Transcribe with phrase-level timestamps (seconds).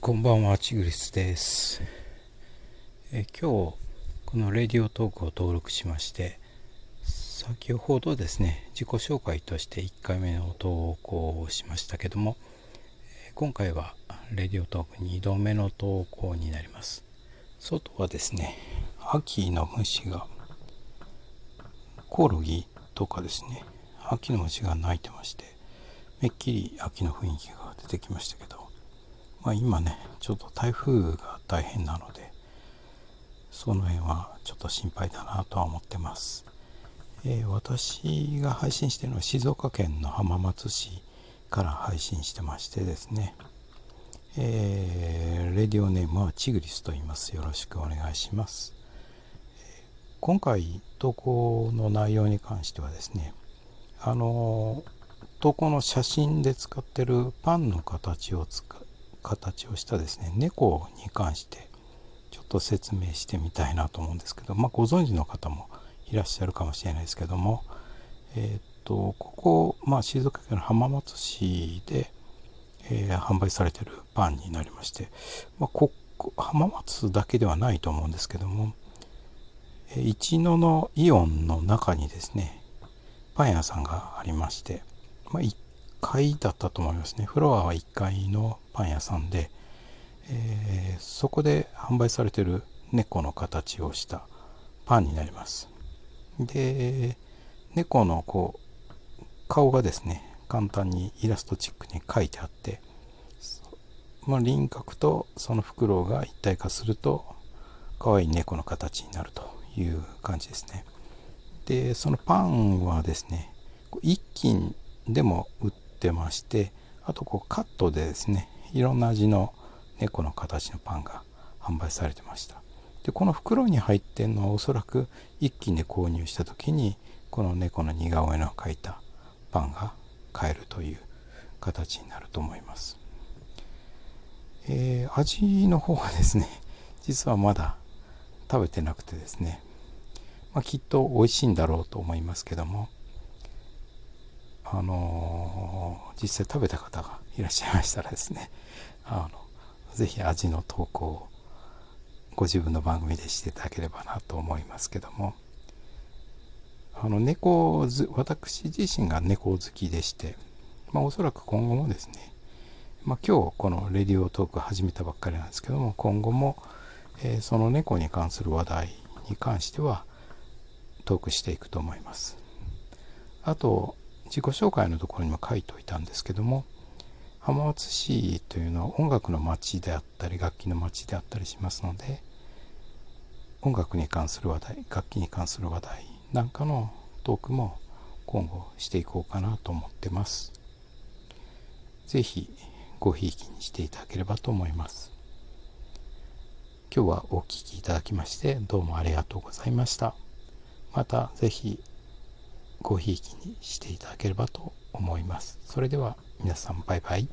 [0.00, 1.82] こんばんは、チグリスです。
[3.10, 3.74] え今日、
[4.26, 6.38] このレディオトークを登録しまして、
[7.02, 12.36] 先ほどですね、自己紹介として1回目の投稿をしましたけども、
[13.34, 13.94] 今回は
[14.30, 17.04] レディオトーク2度目の投稿になります。
[17.58, 18.56] 外はですね、
[19.00, 20.28] 秋の虫が、
[22.08, 23.64] コオロギとかですね、
[24.04, 25.44] 秋の虫が鳴いてまして、
[26.20, 28.67] めっきり秋の雰囲気が出てきましたけど、
[29.42, 32.30] まあ、今ねちょっと台風が大変なので
[33.50, 36.44] その辺はちょっと心配だなとは思ってます、
[37.24, 41.02] えー私が配信してるのは静岡県の浜松市
[41.50, 43.34] から配信してましてですね
[44.36, 47.34] えーレディオネームはチグリスと言います。
[47.34, 48.74] よろしくお願いします、
[50.20, 53.32] 今回投稿の内容に関してはですね
[54.00, 54.84] あの
[55.40, 58.64] 投稿の写真で使ってるパンの形を使
[59.28, 61.68] 形をしたですね猫に関して
[62.30, 65.68] ちょっと説明してみたいなと思うんですけど、まあ、ご存知の方も
[66.10, 67.64] いらっしゃるかもしれないですけども
[68.36, 72.10] えーっとここ、まあ、静岡県の浜松市で、
[72.90, 75.08] えー販売されてるパンになりまして、
[75.58, 78.72] まあ、ここ浜松だけではないと思うんですけども
[79.90, 82.62] えー一野のイオンの中にですね
[83.34, 84.82] パン屋さんがありまして、
[85.30, 85.54] まあ、1
[86.00, 87.24] 階だったと思いますね。
[87.24, 89.50] フロアは1階のパン屋さんで、
[90.30, 94.22] えーそこで販売されてる猫の形をした
[94.84, 95.68] パンになります。
[96.40, 97.16] で
[97.74, 102.80] 猫のこう顔がですね簡単にイラストチックに描いてあって
[104.28, 107.24] まあ、輪郭とその袋が一体化すると
[107.98, 110.84] 可愛い猫の形になるという感じですね。
[111.64, 113.50] でそのパンはですね
[113.90, 114.74] こう一斤
[115.08, 115.70] でも売っ
[116.12, 116.72] まして
[117.04, 119.52] あとこうカットでですねいろんな味の
[119.98, 121.22] 猫の形のパンが
[121.60, 122.62] 販売されてました。
[123.04, 125.08] でこの袋に入ってるのはおそらく
[125.40, 126.96] 一斤で購入した時に
[127.30, 129.00] この猫の似顔絵の描いた
[129.50, 129.92] パンが
[130.32, 130.98] 買えるという
[131.60, 132.98] 形になると思います。
[134.68, 136.46] えー味の方はですね
[137.02, 137.76] 実はまだ
[138.50, 139.62] 食べてなくてですね、
[140.52, 142.88] まあ、きっと美味しいんだろうと思いますけども
[144.70, 148.50] あの実際食べた方がいらっしゃいましたらですね
[149.04, 149.38] あの
[149.94, 151.28] ぜひ味の投稿を
[152.36, 155.34] ご自分の番組でしていただければなと思いますけども。
[157.00, 157.86] あの猫
[158.16, 160.34] 私自身が猫好きでして、
[160.92, 162.14] まあ、おそらく今後もですね、
[163.04, 166.60] まあ、今日このレディオトーク始めたばっかりなんですけども今後も、
[167.22, 168.88] えーその猫に関する話題
[169.30, 170.04] に関しては
[171.04, 172.36] トークしていくと思います。
[173.44, 173.94] あと
[174.28, 176.64] 自己紹介のところにも書いておいたんですけども
[177.40, 182.22] 浜松市というのは音楽の街であったり楽器の街であったりしますので
[183.62, 186.92] 音楽に関する話題楽器に関する話題なんかの
[187.24, 187.78] トークも
[188.26, 190.52] 今後していこうかなと思ってます。
[192.06, 192.50] 是非
[193.00, 195.12] ごひいきにしていただければと思います。
[196.94, 200.14] 今日はお聴きいただきましてどうもありがとうございました。
[200.94, 201.82] また是非
[202.80, 205.58] ごひいきにしていただければと思います。
[205.64, 207.28] それでは皆さんバイバイ。